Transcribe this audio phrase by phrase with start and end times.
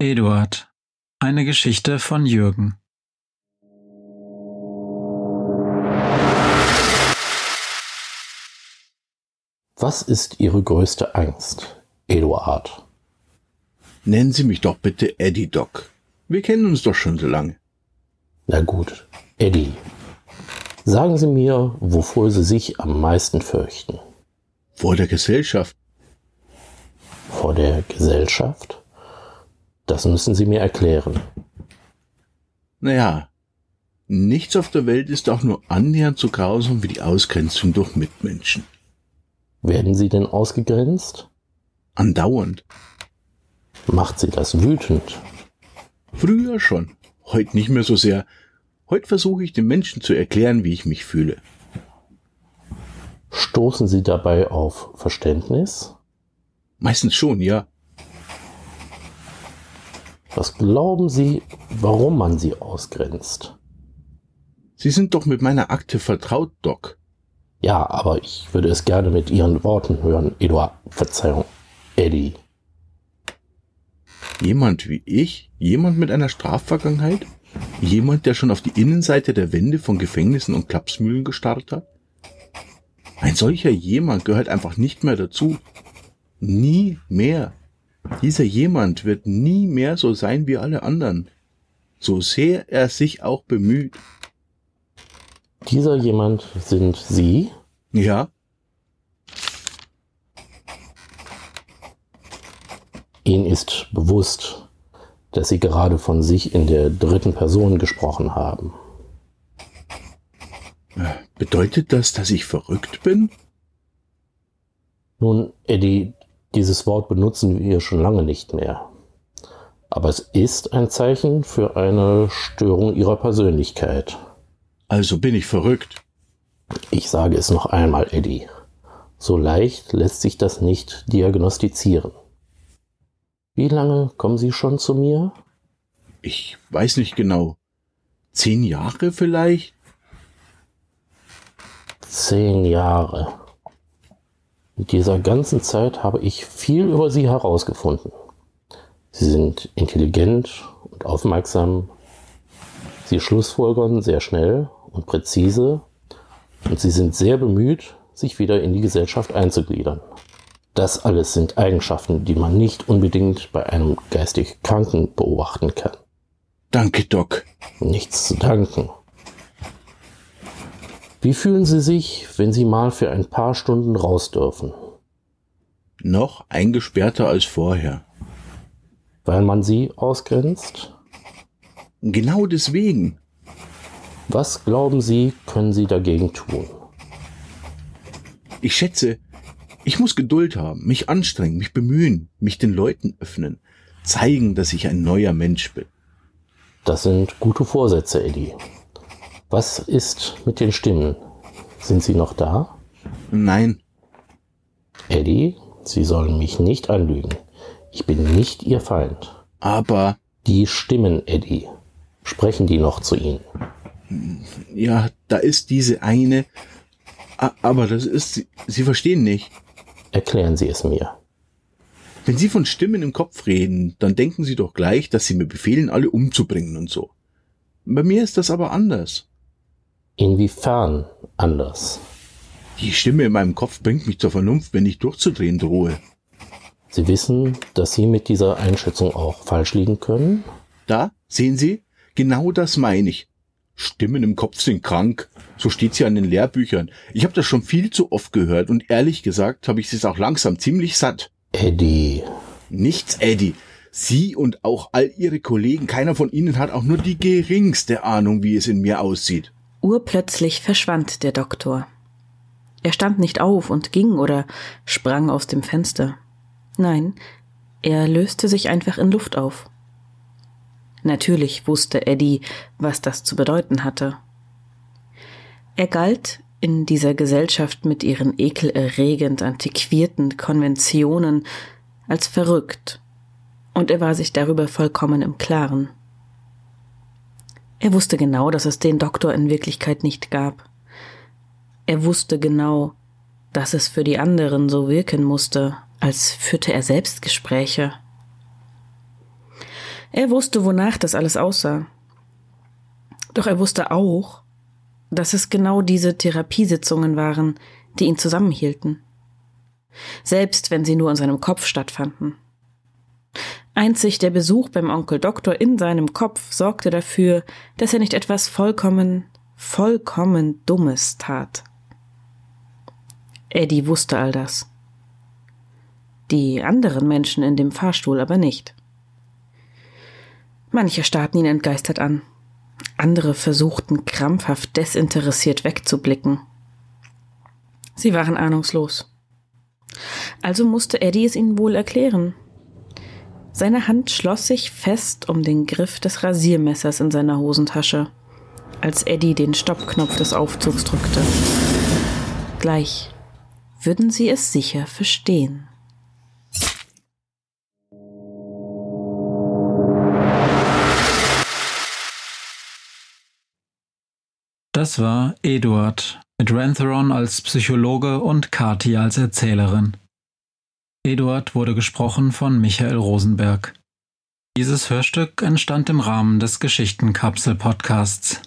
[0.00, 0.68] Eduard.
[1.20, 2.74] Eine Geschichte von Jürgen.
[9.76, 12.84] Was ist Ihre größte Angst, Eduard?
[14.04, 15.88] Nennen Sie mich doch bitte Eddie Doc.
[16.26, 17.56] Wir kennen uns doch schon so lange.
[18.48, 19.06] Na gut,
[19.36, 19.74] Eddie.
[20.84, 24.00] Sagen Sie mir, wovor Sie sich am meisten fürchten.
[24.74, 25.76] Vor der Gesellschaft.
[27.38, 28.82] Vor der Gesellschaft?
[29.86, 31.20] Das müssen Sie mir erklären.
[32.80, 33.28] Naja,
[34.08, 38.64] nichts auf der Welt ist auch nur annähernd so grausam wie die Ausgrenzung durch Mitmenschen.
[39.62, 41.30] Werden Sie denn ausgegrenzt?
[41.94, 42.64] Andauernd.
[43.86, 45.20] Macht Sie das wütend?
[46.12, 48.26] Früher schon, heute nicht mehr so sehr.
[48.90, 51.36] Heute versuche ich den Menschen zu erklären, wie ich mich fühle.
[53.30, 55.94] Stoßen Sie dabei auf Verständnis?
[56.78, 57.66] Meistens schon, ja.
[60.34, 63.56] Was glauben Sie, warum man Sie ausgrenzt?
[64.76, 66.98] Sie sind doch mit meiner Akte vertraut, Doc.
[67.60, 70.74] Ja, aber ich würde es gerne mit Ihren Worten hören, Eduard.
[70.90, 71.44] Verzeihung,
[71.96, 72.34] Eddie.
[74.40, 75.50] Jemand wie ich?
[75.58, 77.26] Jemand mit einer Strafvergangenheit?
[77.80, 81.88] Jemand, der schon auf die Innenseite der Wände von Gefängnissen und Klapsmühlen gestarrt hat?
[83.20, 85.58] Ein solcher jemand gehört einfach nicht mehr dazu.
[86.40, 87.52] Nie mehr.
[88.22, 91.28] Dieser jemand wird nie mehr so sein wie alle anderen.
[91.98, 93.96] So sehr er sich auch bemüht.
[95.68, 97.50] Dieser jemand sind Sie?
[97.92, 98.28] Ja,
[103.28, 104.68] Ihnen ist bewusst,
[105.32, 108.72] dass Sie gerade von sich in der dritten Person gesprochen haben.
[111.38, 113.30] bedeutet das, dass ich verrückt bin?
[115.18, 116.14] Nun, Eddie,
[116.54, 118.88] dieses Wort benutzen wir schon lange nicht mehr.
[119.90, 124.18] Aber es ist ein Zeichen für eine Störung Ihrer Persönlichkeit.
[124.88, 126.02] Also bin ich verrückt.
[126.90, 128.48] Ich sage es noch einmal, Eddie.
[129.18, 132.12] So leicht lässt sich das nicht diagnostizieren.
[133.54, 135.32] Wie lange kommen Sie schon zu mir?
[136.22, 137.56] Ich weiß nicht genau.
[138.32, 139.74] Zehn Jahre vielleicht?
[142.02, 143.47] Zehn Jahre.
[144.78, 148.12] In dieser ganzen Zeit habe ich viel über Sie herausgefunden.
[149.10, 151.90] Sie sind intelligent und aufmerksam.
[153.06, 155.80] Sie schlussfolgern sehr schnell und präzise.
[156.64, 160.00] Und Sie sind sehr bemüht, sich wieder in die Gesellschaft einzugliedern.
[160.74, 165.96] Das alles sind Eigenschaften, die man nicht unbedingt bei einem geistig Kranken beobachten kann.
[166.70, 167.44] Danke, Doc.
[167.80, 168.90] Nichts zu danken.
[171.28, 174.72] Wie fühlen Sie sich, wenn Sie mal für ein paar Stunden raus dürfen?
[176.02, 178.06] Noch eingesperrter als vorher.
[179.26, 180.96] Weil man Sie ausgrenzt?
[182.00, 183.18] Genau deswegen.
[184.28, 186.64] Was glauben Sie, können Sie dagegen tun?
[188.62, 189.18] Ich schätze,
[189.84, 193.60] ich muss Geduld haben, mich anstrengen, mich bemühen, mich den Leuten öffnen,
[194.02, 195.84] zeigen, dass ich ein neuer Mensch bin.
[196.86, 198.54] Das sind gute Vorsätze, Eddie.
[199.50, 201.16] Was ist mit den Stimmen?
[201.80, 202.76] Sind sie noch da?
[203.30, 203.80] Nein,
[205.08, 207.30] Eddie, Sie sollen mich nicht anlügen.
[207.92, 209.34] Ich bin nicht Ihr Feind.
[209.60, 211.66] aber Die Stimmen, Eddie.
[212.24, 213.40] Sprechen die noch zu Ihnen?
[214.74, 216.44] ja, da ist diese eine.
[217.62, 219.50] Aber das ist, Sie- Sie verstehen nicht.
[220.12, 221.16] Erklären Sie es mir.
[222.26, 225.46] Wenn Sie von Stimmen im Kopf reden, dann denken Sie doch gleich, dass Sie mir
[225.46, 227.10] befehlen, alle umzubringen und so.
[227.86, 229.27] Bei mir ist das aber anders.
[230.18, 231.06] Inwiefern
[231.36, 232.00] anders?
[232.80, 235.96] Die Stimme in meinem Kopf bringt mich zur Vernunft, wenn ich durchzudrehen drohe.
[236.90, 240.42] Sie wissen, dass Sie mit dieser Einschätzung auch falsch liegen können?
[240.88, 241.84] Da, sehen Sie?
[242.16, 243.28] Genau das meine ich.
[243.76, 245.28] Stimmen im Kopf sind krank.
[245.56, 246.90] So steht's ja in den Lehrbüchern.
[247.14, 250.18] Ich habe das schon viel zu oft gehört und ehrlich gesagt habe ich es auch
[250.18, 251.30] langsam ziemlich satt.
[251.52, 252.24] Eddie,
[252.70, 253.54] Nichts, Eddie.
[253.92, 258.42] Sie und auch all Ihre Kollegen, keiner von Ihnen hat auch nur die geringste Ahnung,
[258.42, 259.52] wie es in mir aussieht.
[259.80, 261.86] Urplötzlich verschwand der Doktor.
[262.82, 264.46] Er stand nicht auf und ging oder
[264.84, 266.16] sprang aus dem Fenster.
[266.76, 267.14] Nein,
[267.82, 269.70] er löste sich einfach in Luft auf.
[271.02, 272.40] Natürlich wusste Eddie,
[272.78, 274.18] was das zu bedeuten hatte.
[275.76, 281.46] Er galt in dieser Gesellschaft mit ihren ekelerregend antiquierten Konventionen
[282.08, 283.00] als verrückt,
[283.74, 285.90] und er war sich darüber vollkommen im Klaren.
[287.80, 290.68] Er wusste genau, dass es den Doktor in Wirklichkeit nicht gab.
[291.86, 292.94] Er wusste genau,
[293.52, 297.92] dass es für die anderen so wirken musste, als führte er selbst Gespräche.
[300.10, 301.86] Er wusste, wonach das alles aussah.
[303.34, 304.42] Doch er wusste auch,
[305.10, 307.58] dass es genau diese Therapiesitzungen waren,
[307.98, 309.02] die ihn zusammenhielten.
[310.22, 312.36] Selbst wenn sie nur in seinem Kopf stattfanden.
[313.74, 317.44] Einzig der Besuch beim Onkel Doktor in seinem Kopf sorgte dafür,
[317.76, 319.24] dass er nicht etwas vollkommen,
[319.56, 321.64] vollkommen Dummes tat.
[323.50, 324.70] Eddie wusste all das.
[326.30, 328.74] Die anderen Menschen in dem Fahrstuhl aber nicht.
[330.70, 332.22] Manche starrten ihn entgeistert an.
[332.96, 336.40] Andere versuchten krampfhaft desinteressiert wegzublicken.
[337.94, 339.10] Sie waren ahnungslos.
[340.42, 342.34] Also musste Eddie es ihnen wohl erklären.
[343.52, 348.10] Seine Hand schloss sich fest um den Griff des Rasiermessers in seiner Hosentasche,
[348.80, 351.20] als Eddie den Stoppknopf des Aufzugs drückte.
[352.60, 353.10] Gleich
[353.82, 355.68] würden sie es sicher verstehen.
[364.72, 369.96] Das war Eduard mit Rantheron als Psychologe und Kati als Erzählerin.
[371.08, 373.74] Eduard wurde gesprochen von Michael Rosenberg.
[374.56, 378.42] Dieses Hörstück entstand im Rahmen des Geschichtenkapsel-Podcasts.